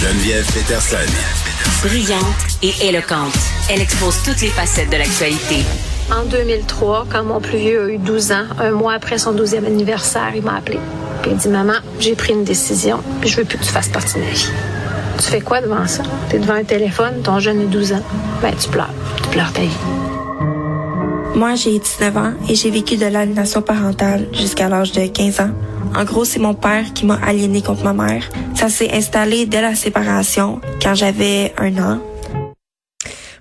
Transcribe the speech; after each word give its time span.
Geneviève 0.00 0.46
Peterson. 0.52 1.10
Brillante 1.82 2.22
et 2.62 2.72
éloquente, 2.86 3.36
elle 3.68 3.80
expose 3.80 4.22
toutes 4.24 4.40
les 4.42 4.48
facettes 4.48 4.90
de 4.90 4.96
l'actualité. 4.96 5.64
En 6.12 6.24
2003, 6.24 7.06
quand 7.10 7.24
mon 7.24 7.40
plus 7.40 7.58
vieux 7.58 7.82
a 7.82 7.88
eu 7.88 7.98
12 7.98 8.30
ans, 8.30 8.44
un 8.60 8.70
mois 8.70 8.92
après 8.92 9.18
son 9.18 9.34
12e 9.34 9.66
anniversaire, 9.66 10.30
il 10.36 10.42
m'a 10.42 10.54
appelé. 10.58 10.78
Puis 11.22 11.32
il 11.32 11.36
dit 11.36 11.48
Maman, 11.48 11.80
j'ai 11.98 12.14
pris 12.14 12.32
une 12.32 12.44
décision, 12.44 13.00
puis 13.20 13.28
je 13.28 13.38
veux 13.38 13.44
plus 13.44 13.58
que 13.58 13.64
tu 13.64 13.70
fasses 13.70 13.88
partie 13.88 14.14
de 14.14 14.20
ma 14.20 14.30
vie. 14.30 14.48
Tu 15.18 15.24
fais 15.24 15.40
quoi 15.40 15.60
devant 15.60 15.84
ça? 15.88 16.04
Tu 16.30 16.36
es 16.36 16.38
devant 16.38 16.54
un 16.54 16.64
téléphone, 16.64 17.20
ton 17.24 17.40
jeune 17.40 17.62
a 17.62 17.64
12 17.64 17.94
ans. 17.94 18.02
Ben, 18.40 18.54
tu 18.54 18.68
pleures. 18.68 18.94
Tu 19.24 19.28
pleures 19.30 19.52
ta 19.52 19.62
vie. 19.62 19.78
Moi, 21.34 21.56
j'ai 21.56 21.76
19 21.76 22.16
ans 22.16 22.32
et 22.48 22.54
j'ai 22.54 22.70
vécu 22.70 22.96
de 22.96 23.06
l'aliénation 23.06 23.62
parentale 23.62 24.28
jusqu'à 24.32 24.68
l'âge 24.68 24.92
de 24.92 25.06
15 25.08 25.40
ans. 25.40 25.50
En 25.96 26.04
gros, 26.04 26.24
c'est 26.24 26.38
mon 26.38 26.54
père 26.54 26.92
qui 26.92 27.06
m'a 27.06 27.16
aliéné 27.16 27.62
contre 27.62 27.84
ma 27.84 27.92
mère. 27.92 28.28
Ça 28.54 28.68
s'est 28.68 28.92
installé 28.92 29.46
dès 29.46 29.62
la 29.62 29.74
séparation, 29.74 30.60
quand 30.82 30.94
j'avais 30.94 31.54
un 31.58 31.76
an. 31.78 32.00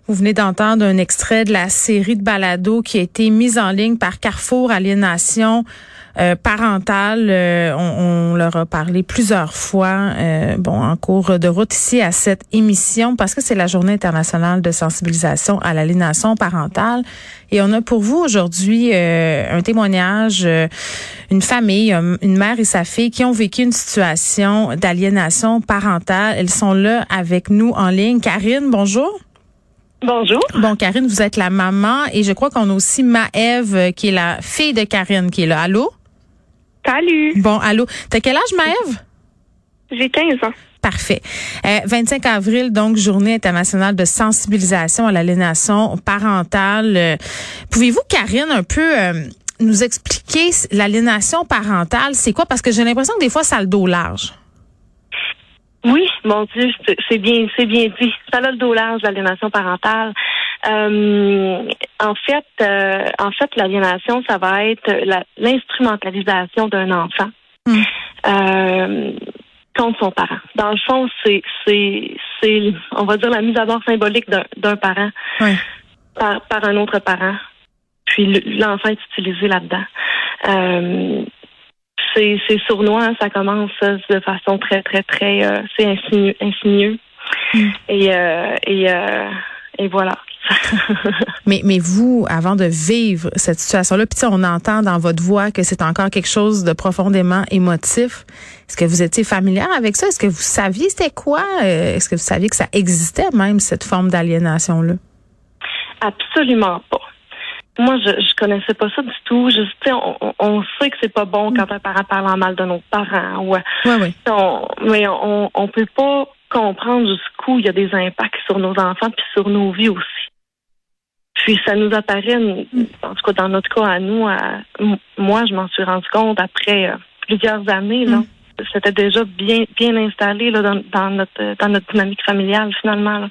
Vous 0.07 0.13
venez 0.13 0.33
d'entendre 0.33 0.85
un 0.85 0.97
extrait 0.97 1.43
de 1.43 1.51
la 1.51 1.67
série 1.69 2.15
de 2.15 2.23
balados 2.23 2.81
qui 2.81 2.97
a 2.97 3.01
été 3.01 3.29
mise 3.29 3.57
en 3.57 3.71
ligne 3.71 3.97
par 3.97 4.19
Carrefour 4.19 4.71
Aliénation 4.71 5.65
euh, 6.19 6.35
parentale. 6.35 7.27
Euh, 7.29 7.75
on, 7.77 8.35
leur 8.35 8.55
a 8.55 8.65
parlé 8.65 9.03
plusieurs 9.03 9.53
fois, 9.53 10.13
euh, 10.17 10.55
bon, 10.57 10.81
en 10.81 10.95
cours 10.95 11.37
de 11.37 11.47
route 11.47 11.73
ici 11.73 12.01
à 12.01 12.11
cette 12.11 12.41
émission, 12.51 13.15
parce 13.15 13.35
que 13.35 13.41
c'est 13.41 13.55
la 13.55 13.67
Journée 13.67 13.93
internationale 13.93 14.61
de 14.61 14.71
sensibilisation 14.71 15.59
à 15.59 15.73
l'aliénation 15.73 16.35
parentale. 16.35 17.03
Et 17.51 17.61
on 17.61 17.71
a 17.71 17.81
pour 17.81 18.01
vous 18.01 18.17
aujourd'hui 18.17 18.93
un 18.93 19.61
témoignage, 19.61 20.47
une 21.31 21.41
famille, 21.41 21.93
une 21.93 22.37
mère 22.37 22.59
et 22.59 22.65
sa 22.65 22.83
fille 22.83 23.09
qui 23.09 23.23
ont 23.23 23.31
vécu 23.31 23.61
une 23.61 23.71
situation 23.71 24.75
d'aliénation 24.75 25.61
parentale. 25.61 26.35
Elles 26.37 26.49
sont 26.49 26.73
là 26.73 27.05
avec 27.09 27.49
nous 27.49 27.71
en 27.71 27.89
ligne. 27.89 28.19
Karine, 28.19 28.69
bonjour. 28.69 29.19
Bonjour. 30.05 30.41
Bon, 30.59 30.75
Karine, 30.75 31.07
vous 31.07 31.21
êtes 31.21 31.37
la 31.37 31.49
maman 31.49 32.03
et 32.11 32.23
je 32.23 32.33
crois 32.33 32.49
qu'on 32.49 32.69
a 32.69 32.73
aussi 32.73 33.01
Maëve 33.01 33.93
qui 33.93 34.09
est 34.09 34.11
la 34.11 34.39
fille 34.41 34.73
de 34.73 34.83
Karine 34.83 35.31
qui 35.31 35.43
est 35.43 35.47
là. 35.47 35.61
Allô? 35.61 35.91
Salut. 36.87 37.33
Bon, 37.41 37.59
allô. 37.59 37.85
T'as 38.09 38.19
quel 38.19 38.35
âge, 38.35 38.53
Maëve? 38.55 38.97
J'ai 39.91 40.09
15 40.09 40.35
ans. 40.43 40.53
Parfait. 40.81 41.21
25 41.85 42.25
euh, 42.25 42.29
avril, 42.29 42.71
donc, 42.71 42.97
journée 42.97 43.33
internationale 43.33 43.95
de 43.95 44.05
sensibilisation 44.05 45.07
à 45.07 45.11
l'aliénation 45.11 45.97
parentale. 45.97 46.95
Euh, 46.95 47.15
pouvez-vous, 47.71 47.99
Karine, 48.07 48.51
un 48.51 48.63
peu 48.63 48.97
euh, 48.97 49.13
nous 49.59 49.83
expliquer 49.83 50.51
l'aliénation 50.71 51.45
parentale? 51.45 52.13
C'est 52.13 52.31
quoi? 52.31 52.45
Parce 52.45 52.61
que 52.61 52.71
j'ai 52.71 52.83
l'impression 52.83 53.15
que 53.15 53.19
des 53.19 53.29
fois, 53.29 53.43
ça 53.43 53.57
a 53.57 53.61
le 53.61 53.67
dos 53.67 53.87
large. 53.87 54.33
Oui, 55.85 56.05
mon 56.25 56.45
Dieu, 56.55 56.69
c'est 57.09 57.17
bien, 57.17 57.47
c'est 57.57 57.65
bien 57.65 57.87
dit. 57.99 58.13
Ça 58.31 58.39
a 58.39 58.51
le 58.51 58.57
dos 58.57 58.73
large, 58.73 59.01
l'aliénation 59.03 59.49
parentale. 59.49 60.13
Euh, 60.65 61.69
en 61.99 62.15
fait, 62.15 62.45
euh, 62.61 63.05
en 63.19 63.31
fait, 63.31 63.55
l'aliénation, 63.55 64.23
ça 64.27 64.37
va 64.37 64.65
être 64.65 64.91
l'instrumentalisation 65.37 66.67
d'un 66.67 66.91
enfant 66.91 67.29
hmm. 67.67 67.81
euh, 68.25 69.11
contre 69.77 69.99
son 69.99 70.11
parent. 70.11 70.39
Dans 70.55 70.71
le 70.71 70.77
fond, 70.85 71.07
c'est, 71.23 71.41
c'est, 71.65 72.17
c'est, 72.41 72.73
on 72.91 73.05
va 73.05 73.17
dire 73.17 73.29
la 73.29 73.41
mise 73.41 73.57
à 73.57 73.65
mort 73.65 73.81
symbolique 73.87 74.29
d'un, 74.29 74.75
parent 74.75 75.09
par, 76.15 76.41
par 76.41 76.65
un 76.65 76.75
autre 76.77 76.99
parent. 76.99 77.35
Puis 78.05 78.25
l'enfant 78.57 78.89
est 78.89 78.99
utilisé 79.11 79.47
là-dedans. 79.47 79.85
c'est, 82.15 82.41
c'est 82.47 82.59
sournois, 82.67 83.03
hein, 83.03 83.15
ça 83.21 83.29
commence 83.29 83.71
de 83.81 84.19
façon 84.21 84.57
très, 84.57 84.81
très, 84.81 85.03
très, 85.03 85.41
c'est 85.77 85.85
insinueux, 85.85 86.35
insinueux. 86.41 86.97
Hmm. 87.53 87.69
Et, 87.89 88.09
et, 88.65 88.87
et 89.77 89.87
voilà. 89.87 90.13
Mais, 91.45 91.61
mais 91.63 91.79
vous, 91.79 92.25
avant 92.29 92.55
de 92.55 92.65
vivre 92.65 93.29
cette 93.35 93.59
situation-là, 93.59 94.05
puis 94.05 94.19
on 94.29 94.43
entend 94.43 94.81
dans 94.81 94.97
votre 94.97 95.21
voix 95.21 95.51
que 95.51 95.63
c'est 95.63 95.81
encore 95.81 96.09
quelque 96.09 96.27
chose 96.27 96.63
de 96.63 96.73
profondément 96.73 97.43
émotif. 97.51 98.25
Est-ce 98.67 98.77
que 98.77 98.85
vous 98.85 99.01
étiez 99.01 99.23
familière 99.23 99.69
avec 99.77 99.95
ça? 99.95 100.07
Est-ce 100.07 100.19
que 100.19 100.27
vous 100.27 100.41
saviez 100.41 100.89
c'était 100.89 101.09
quoi? 101.09 101.43
Euh, 101.63 101.95
est-ce 101.95 102.09
que 102.09 102.15
vous 102.15 102.21
saviez 102.21 102.49
que 102.49 102.55
ça 102.55 102.67
existait 102.73 103.29
même, 103.33 103.59
cette 103.59 103.83
forme 103.83 104.09
d'aliénation-là? 104.09 104.93
Absolument 106.01 106.81
pas. 106.89 107.01
Moi, 107.79 107.95
je, 108.03 108.09
je 108.09 108.35
connaissais 108.35 108.73
pas 108.73 108.87
ça 108.95 109.03
du 109.03 109.13
tout. 109.25 109.51
Je, 109.51 109.61
on, 109.91 110.33
on 110.39 110.63
sait 110.79 110.89
que 110.89 110.97
c'est 111.01 111.13
pas 111.13 111.25
bon 111.25 111.53
quand 111.53 111.71
un 111.71 111.79
parent 111.79 112.03
parle 112.09 112.27
en 112.27 112.37
mal 112.37 112.55
de 112.55 112.65
nos 112.65 112.81
parents. 112.89 113.45
Ouais. 113.45 113.63
Ouais, 113.85 114.13
mais 114.81 115.07
on, 115.07 115.51
on 115.53 115.67
peut 115.67 115.85
pas 115.95 116.25
comprendre 116.49 117.07
jusqu'où 117.07 117.59
il 117.59 117.65
y 117.65 117.69
a 117.69 117.73
des 117.73 117.89
impacts 117.93 118.39
sur 118.47 118.57
nos 118.57 118.71
enfants 118.71 119.11
puis 119.11 119.25
sur 119.33 119.47
nos 119.49 119.71
vies 119.71 119.89
aussi. 119.89 120.05
Puis 121.47 121.57
ça 121.65 121.75
nous 121.75 121.89
apparaît, 121.95 122.35
en 122.35 123.15
tout 123.15 123.25
cas 123.25 123.31
dans 123.31 123.47
notre 123.47 123.73
cas 123.73 123.85
à 123.85 123.99
nous, 123.99 124.27
moi 125.17 125.43
je 125.47 125.53
m'en 125.53 125.69
suis 125.69 125.83
rendu 125.83 126.05
compte 126.11 126.37
après 126.41 126.89
euh, 126.89 126.97
plusieurs 127.21 127.63
années. 127.69 128.03
Là, 128.03 128.17
mm. 128.17 128.25
c'était 128.73 128.91
déjà 128.91 129.23
bien 129.23 129.63
bien 129.77 129.95
installé 129.95 130.51
là, 130.51 130.61
dans, 130.61 131.09
notre 131.09 131.55
dans 131.57 131.69
notre 131.69 131.89
dynamique 131.93 132.19
familiale 132.25 132.75
finalement. 132.81 133.19
Là. 133.19 133.29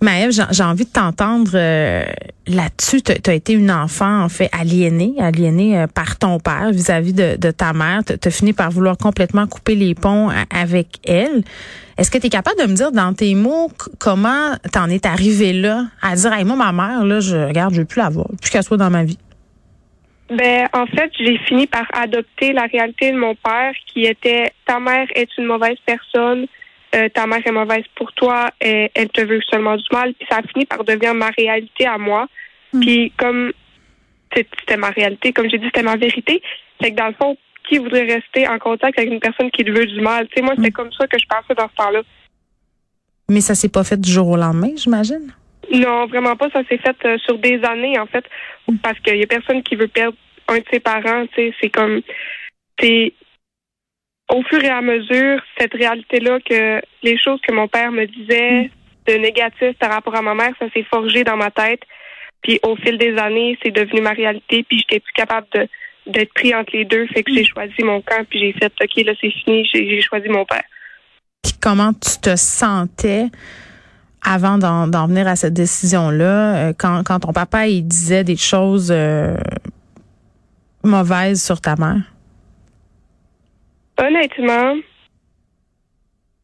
Maëve, 0.00 0.30
j'ai 0.30 0.62
envie 0.62 0.84
de 0.84 0.90
t'entendre 0.90 1.50
euh, 1.54 2.04
là-dessus. 2.46 3.02
Tu 3.02 3.30
as 3.30 3.34
été 3.34 3.52
une 3.52 3.72
enfant, 3.72 4.22
en 4.22 4.28
fait, 4.28 4.48
aliénée, 4.52 5.14
aliénée 5.18 5.76
euh, 5.76 5.86
par 5.88 6.18
ton 6.18 6.38
père 6.38 6.70
vis-à-vis 6.70 7.12
de, 7.12 7.50
ta 7.50 7.72
mère. 7.72 8.02
Tu 8.04 8.28
as 8.28 8.30
fini 8.30 8.52
par 8.52 8.70
vouloir 8.70 8.96
complètement 8.96 9.48
couper 9.48 9.74
les 9.74 9.96
ponts 9.96 10.30
avec 10.50 11.00
elle. 11.04 11.42
Est-ce 11.98 12.12
que 12.12 12.18
tu 12.18 12.26
es 12.26 12.30
capable 12.30 12.60
de 12.60 12.66
me 12.66 12.74
dire 12.74 12.92
dans 12.92 13.12
tes 13.12 13.34
mots 13.34 13.72
comment 13.98 14.54
t'en 14.72 14.88
es 14.88 15.04
arrivé 15.04 15.52
là 15.52 15.86
à 16.00 16.14
dire 16.14 16.32
hey, 16.32 16.44
moi 16.44 16.54
ma 16.54 16.70
mère 16.70 17.04
là 17.04 17.18
je 17.18 17.36
regarde 17.36 17.74
je 17.74 17.80
veux 17.80 17.86
plus 17.86 17.98
la 17.98 18.08
voir 18.08 18.28
plus 18.40 18.50
qu'elle 18.50 18.62
soit 18.62 18.76
dans 18.76 18.90
ma 18.90 19.02
vie? 19.02 19.18
Ben 20.30 20.68
en 20.72 20.86
fait 20.86 21.10
j'ai 21.18 21.38
fini 21.38 21.66
par 21.66 21.86
adopter 21.92 22.52
la 22.52 22.66
réalité 22.66 23.10
de 23.10 23.18
mon 23.18 23.34
père 23.34 23.72
qui 23.92 24.04
était 24.04 24.52
ta 24.64 24.78
mère 24.78 25.08
est 25.16 25.28
une 25.38 25.46
mauvaise 25.46 25.78
personne 25.84 26.46
euh, 26.94 27.08
ta 27.10 27.26
mère 27.26 27.46
est 27.46 27.52
mauvaise 27.52 27.84
pour 27.94 28.12
toi 28.12 28.50
et 28.60 28.90
elle 28.94 29.10
te 29.10 29.20
veut 29.20 29.40
seulement 29.50 29.76
du 29.76 29.86
mal 29.92 30.14
puis 30.14 30.26
ça 30.30 30.38
a 30.38 30.42
fini 30.42 30.64
par 30.64 30.84
devenir 30.84 31.14
ma 31.14 31.30
réalité 31.30 31.86
à 31.86 31.98
moi 31.98 32.26
hmm. 32.72 32.80
puis 32.80 33.12
comme 33.16 33.52
c'était 34.34 34.76
ma 34.76 34.90
réalité 34.90 35.32
comme 35.32 35.50
j'ai 35.50 35.58
dit 35.58 35.66
c'était 35.66 35.82
ma 35.82 35.96
vérité 35.96 36.42
c'est 36.80 36.90
que 36.90 36.96
dans 36.96 37.08
le 37.08 37.14
fond 37.14 37.36
qui 37.68 37.78
voudrait 37.78 38.04
rester 38.04 38.48
en 38.48 38.58
contact 38.58 38.98
avec 38.98 39.12
une 39.12 39.20
personne 39.20 39.50
qui 39.50 39.62
lui 39.62 39.72
veut 39.72 39.86
du 39.86 40.00
mal? 40.00 40.26
Tu 40.28 40.36
sais, 40.36 40.42
moi, 40.42 40.54
c'est 40.56 40.70
mm. 40.70 40.72
comme 40.72 40.92
ça 40.92 41.06
que 41.06 41.18
je 41.18 41.26
pensais 41.26 41.54
dans 41.54 41.68
ce 41.68 41.74
temps-là. 41.76 42.02
Mais 43.28 43.40
ça 43.40 43.54
s'est 43.54 43.68
pas 43.68 43.84
fait 43.84 44.00
du 44.00 44.10
jour 44.10 44.28
au 44.28 44.36
lendemain, 44.36 44.70
j'imagine? 44.76 45.32
Non, 45.72 46.06
vraiment 46.06 46.34
pas. 46.34 46.48
Ça 46.50 46.62
s'est 46.68 46.78
fait 46.78 46.96
euh, 47.04 47.18
sur 47.18 47.38
des 47.38 47.62
années, 47.62 47.98
en 47.98 48.06
fait, 48.06 48.24
parce 48.82 48.98
qu'il 49.00 49.16
y 49.16 49.22
a 49.22 49.26
personne 49.26 49.62
qui 49.62 49.76
veut 49.76 49.88
perdre 49.88 50.16
un 50.48 50.58
de 50.58 50.64
ses 50.70 50.80
parents. 50.80 51.26
Tu 51.34 51.34
sais, 51.34 51.54
c'est 51.60 51.68
comme, 51.68 52.00
au 54.30 54.42
fur 54.42 54.62
et 54.62 54.68
à 54.68 54.80
mesure, 54.82 55.40
cette 55.58 55.72
réalité-là 55.72 56.38
que 56.40 56.80
les 57.02 57.18
choses 57.18 57.40
que 57.46 57.52
mon 57.52 57.68
père 57.68 57.90
me 57.92 58.06
disait 58.06 58.70
de 59.06 59.14
négatif 59.14 59.76
par 59.78 59.90
rapport 59.90 60.14
à 60.14 60.22
ma 60.22 60.34
mère, 60.34 60.52
ça 60.58 60.66
s'est 60.74 60.84
forgé 60.90 61.24
dans 61.24 61.36
ma 61.36 61.50
tête. 61.50 61.80
Puis 62.42 62.60
au 62.62 62.76
fil 62.76 62.98
des 62.98 63.16
années, 63.16 63.58
c'est 63.62 63.70
devenu 63.70 64.00
ma 64.02 64.10
réalité. 64.10 64.64
Puis 64.68 64.78
j'étais 64.78 65.00
plus 65.00 65.12
capable 65.12 65.46
de 65.54 65.68
d'être 66.06 66.32
pris 66.32 66.54
entre 66.54 66.70
les 66.72 66.84
deux. 66.84 67.06
Fait 67.08 67.22
que 67.22 67.32
j'ai 67.32 67.44
choisi 67.44 67.82
mon 67.82 68.00
camp, 68.00 68.24
puis 68.28 68.40
j'ai 68.40 68.52
fait, 68.54 68.72
OK, 68.82 69.04
là, 69.04 69.12
c'est 69.20 69.30
fini, 69.30 69.68
j'ai 69.72 70.00
choisi 70.00 70.28
mon 70.28 70.46
père. 70.46 70.64
Puis 71.42 71.52
comment 71.60 71.92
tu 71.92 72.18
te 72.18 72.34
sentais 72.34 73.26
avant 74.22 74.58
d'en 74.58 75.06
venir 75.06 75.28
à 75.28 75.36
cette 75.36 75.52
décision-là, 75.52 76.56
euh, 76.56 76.72
quand, 76.76 77.02
quand 77.04 77.20
ton 77.20 77.32
papa, 77.32 77.68
il 77.68 77.86
disait 77.86 78.24
des 78.24 78.36
choses 78.36 78.90
euh, 78.90 79.36
mauvaises 80.82 81.42
sur 81.42 81.60
ta 81.60 81.76
mère? 81.76 82.00
Honnêtement, 83.98 84.76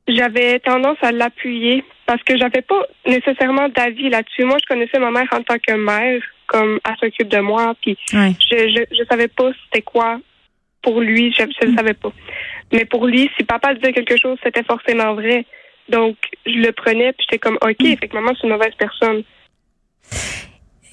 j'avais 0.08 0.58
tendance 0.60 0.98
à 1.02 1.12
l'appuyer 1.12 1.84
parce 2.06 2.22
que 2.22 2.36
j'avais 2.36 2.62
pas 2.62 2.86
nécessairement 3.06 3.68
d'avis 3.68 4.10
là-dessus. 4.10 4.44
Moi, 4.44 4.58
je 4.62 4.68
connaissais 4.68 4.98
ma 4.98 5.10
mère 5.10 5.28
en 5.32 5.42
tant 5.42 5.58
que 5.58 5.72
mère 5.72 6.22
comme 6.46 6.78
elle 6.84 6.96
s'occupe 7.00 7.28
de 7.28 7.38
moi. 7.38 7.74
Puis 7.80 7.96
je, 8.10 8.34
je, 8.50 8.96
je 8.96 9.04
savais 9.08 9.28
pas 9.28 9.50
c'était 9.64 9.82
quoi 9.82 10.18
pour 10.84 11.00
lui, 11.00 11.32
je 11.32 11.42
ne 11.42 11.70
le 11.70 11.76
savais 11.76 11.94
pas. 11.94 12.12
Mais 12.72 12.84
pour 12.84 13.06
lui, 13.06 13.30
si 13.36 13.44
papa 13.44 13.74
disait 13.74 13.92
quelque 13.92 14.16
chose, 14.20 14.38
c'était 14.42 14.62
forcément 14.62 15.14
vrai. 15.14 15.46
Donc, 15.88 16.16
je 16.46 16.58
le 16.58 16.72
prenais, 16.72 17.12
puis 17.12 17.26
j'étais 17.28 17.38
comme, 17.38 17.58
OK, 17.62 17.80
mm. 17.80 17.96
fait 17.96 18.08
que 18.08 18.14
maman, 18.14 18.32
c'est 18.34 18.46
une 18.46 18.52
mauvaise 18.52 18.74
personne. 18.78 19.22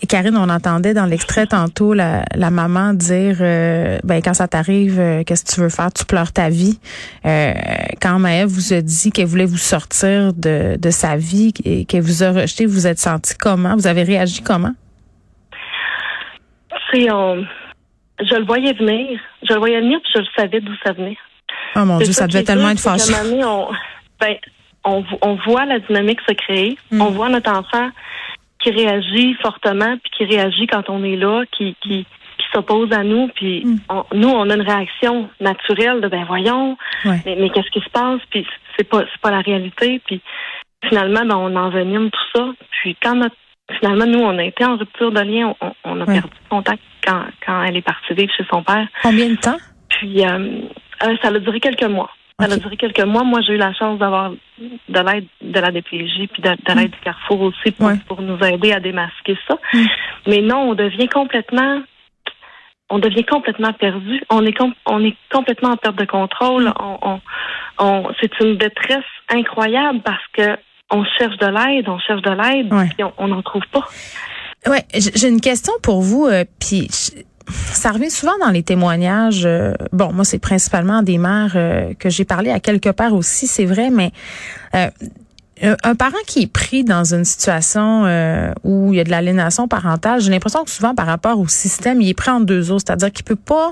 Et 0.03 0.07
Karine, 0.07 0.35
on 0.35 0.49
entendait 0.49 0.95
dans 0.95 1.05
l'extrait 1.05 1.45
tantôt 1.45 1.93
la, 1.93 2.23
la 2.35 2.49
maman 2.49 2.93
dire 2.93 3.37
euh, 3.39 3.99
ben 4.03 4.21
quand 4.23 4.33
ça 4.33 4.47
t'arrive, 4.47 4.99
euh, 4.99 5.23
qu'est-ce 5.23 5.45
que 5.45 5.51
tu 5.51 5.61
veux 5.61 5.69
faire? 5.69 5.91
Tu 5.93 6.05
pleures 6.05 6.31
ta 6.31 6.49
vie. 6.49 6.79
Euh, 7.25 7.53
quand 8.01 8.17
Maëve 8.17 8.47
vous 8.47 8.73
a 8.73 8.81
dit 8.81 9.11
qu'elle 9.11 9.27
voulait 9.27 9.45
vous 9.45 9.57
sortir 9.57 10.33
de, 10.33 10.75
de 10.79 10.89
sa 10.89 11.17
vie 11.17 11.53
et 11.65 11.85
qu'elle 11.85 12.01
vous 12.01 12.23
a 12.23 12.31
rejeté, 12.31 12.65
vous 12.65 12.87
êtes 12.87 12.97
senti 12.97 13.35
comment? 13.37 13.75
Vous 13.75 13.85
avez 13.85 14.01
réagi 14.01 14.41
comment? 14.41 14.73
je 18.19 18.35
le 18.35 18.45
voyais 18.45 18.73
venir. 18.73 19.19
Je 19.43 19.53
le 19.53 19.59
voyais 19.59 19.81
venir, 19.81 19.99
puis 20.01 20.11
je 20.15 20.19
le 20.19 20.27
savais 20.35 20.61
d'où 20.61 20.73
ça 20.83 20.93
venait. 20.93 21.17
Oh 21.75 21.85
mon 21.85 21.99
Dieu, 21.99 22.11
ça 22.11 22.25
devait 22.25 22.43
tellement 22.43 22.69
être 22.71 22.79
ben, 24.19 24.35
on, 24.83 25.03
on 25.21 25.35
voit 25.45 25.65
la 25.65 25.79
dynamique 25.79 26.19
se 26.27 26.33
créer. 26.33 26.77
Mm. 26.91 27.01
On 27.01 27.11
voit 27.11 27.29
notre 27.29 27.51
enfant 27.51 27.89
qui 28.61 28.71
réagit 28.71 29.33
fortement, 29.41 29.97
puis 29.97 30.11
qui 30.17 30.25
réagit 30.35 30.67
quand 30.67 30.89
on 30.89 31.03
est 31.03 31.15
là, 31.15 31.43
qui, 31.51 31.75
qui, 31.81 32.05
qui 32.37 32.45
s'oppose 32.53 32.91
à 32.91 33.03
nous, 33.03 33.27
puis 33.29 33.63
Mm. 33.65 33.75
on- 33.89 34.05
nous, 34.13 34.29
on 34.29 34.49
a 34.49 34.55
une 34.55 34.61
réaction 34.61 35.29
naturelle 35.39 36.01
de 36.01 36.07
ben 36.07 36.25
voyons, 36.25 36.77
Ouais. 37.05 37.21
mais, 37.25 37.35
mais 37.39 37.49
qu'est-ce 37.49 37.69
qui 37.71 37.81
se 37.81 37.89
passe, 37.89 38.21
puis 38.29 38.45
c'est 38.77 38.87
pas 38.87 38.99
c'est 39.11 39.21
pas 39.21 39.31
la 39.31 39.41
réalité, 39.41 40.01
puis 40.05 40.21
finalement, 40.87 41.25
ben, 41.25 41.35
on 41.37 41.55
envenime 41.55 42.09
tout 42.11 42.27
ça. 42.39 42.49
Puis 42.81 42.95
quand 43.01 43.15
notre 43.15 43.35
finalement, 43.79 44.05
nous, 44.05 44.19
on 44.19 44.37
a 44.37 44.43
été 44.43 44.65
en 44.65 44.75
rupture 44.75 45.11
de 45.11 45.21
lien, 45.21 45.53
on, 45.61 45.71
on 45.85 46.01
a 46.01 46.05
Ouais. 46.05 46.13
perdu 46.19 46.33
contact 46.49 46.81
quand, 47.05 47.23
quand 47.45 47.63
elle 47.63 47.77
est 47.77 47.81
partie 47.81 48.13
vivre 48.13 48.33
chez 48.35 48.45
son 48.51 48.63
père. 48.63 48.87
Combien 49.01 49.29
de 49.29 49.35
temps? 49.35 49.57
Puis 49.89 50.25
euh, 50.25 50.59
euh, 51.03 51.15
ça 51.21 51.29
a 51.29 51.39
duré 51.39 51.59
quelques 51.59 51.83
mois. 51.83 52.09
Ça 52.39 52.51
a 52.51 52.57
duré 52.57 52.75
quelques 52.75 53.05
mois. 53.05 53.23
Moi, 53.23 53.39
j'ai 53.45 53.53
eu 53.53 53.57
la 53.57 53.71
chance 53.73 53.99
d'avoir 53.99 54.31
de 54.59 54.99
l'aide 55.11 55.25
de 55.51 55.59
la 55.59 55.71
DPJ 55.71 56.27
puis 56.31 56.41
de, 56.41 56.49
de 56.49 56.79
l'aide 56.79 56.91
du 56.91 56.99
Carrefour 57.03 57.41
aussi 57.41 57.71
pour, 57.71 57.87
Ouais. 57.87 57.95
pour 58.07 58.21
nous 58.21 58.37
aider 58.43 58.71
à 58.73 58.79
démasquer 58.79 59.37
ça. 59.47 59.55
Mm. 59.73 59.85
Mais 60.27 60.41
non, 60.41 60.69
on 60.71 60.73
devient 60.75 61.07
complètement 61.07 61.81
on 62.93 62.99
devient 62.99 63.23
complètement 63.23 63.71
perdu. 63.71 64.21
On 64.29 64.45
est 64.45 64.51
com- 64.51 64.73
on 64.85 65.01
est 65.03 65.15
complètement 65.31 65.69
en 65.69 65.77
perte 65.77 65.97
de 65.97 66.05
contrôle. 66.05 66.65
Mm. 66.65 66.73
On, 66.79 66.97
on, 67.01 67.21
on- 67.79 68.11
c'est 68.19 68.37
une 68.41 68.57
détresse 68.57 69.05
incroyable 69.29 70.01
parce 70.03 70.23
que 70.33 70.57
on 70.93 71.05
cherche 71.17 71.37
de 71.37 71.45
l'aide, 71.47 71.87
on 71.87 71.99
cherche 71.99 72.21
de 72.21 72.31
l'aide, 72.31 72.73
Ouais. 72.73 72.89
puis 72.97 73.05
on- 73.17 73.27
n'en 73.29 73.41
trouve 73.41 73.63
pas. 73.71 73.87
Ouais, 74.67 74.83
j'ai 74.93 75.29
une 75.29 75.39
question 75.39 75.71
pour 75.81 76.01
vous, 76.01 76.27
euh, 76.27 76.43
puis 76.59 76.87
ça 77.47 77.91
revient 77.91 78.11
souvent 78.11 78.37
dans 78.43 78.51
les 78.51 78.61
témoignages. 78.61 79.45
euh, 79.45 79.71
bon, 79.93 80.11
moi, 80.11 80.25
c'est 80.25 80.39
principalement 80.41 81.01
des 81.01 81.17
mères 81.17 81.53
euh, 81.55 81.93
que 81.93 82.09
j'ai 82.09 82.25
parlé 82.25 82.51
à 82.51 82.59
quelque 82.59 82.89
part 82.89 83.13
aussi, 83.13 83.47
c'est 83.47 83.65
vrai, 83.65 83.89
mais 83.89 84.11
euh, 84.75 84.87
un, 85.63 85.75
un 85.83 85.95
parent 85.95 86.17
qui 86.27 86.43
est 86.43 86.51
pris 86.51 86.83
dans 86.83 87.13
une 87.13 87.25
situation 87.25 88.05
euh, 88.05 88.51
où 88.63 88.93
il 88.93 88.97
y 88.97 88.99
a 88.99 89.03
de 89.03 89.09
l'aliénation 89.11 89.67
parentale, 89.67 90.21
j'ai 90.21 90.31
l'impression 90.31 90.63
que 90.63 90.69
souvent 90.69 90.95
par 90.95 91.05
rapport 91.05 91.39
au 91.39 91.47
système, 91.47 92.01
il 92.01 92.09
est 92.09 92.13
pris 92.13 92.31
en 92.31 92.39
deux 92.39 92.71
eaux, 92.71 92.79
c'est-à-dire 92.79 93.11
qu'il 93.11 93.25
peut 93.25 93.35
pas 93.35 93.71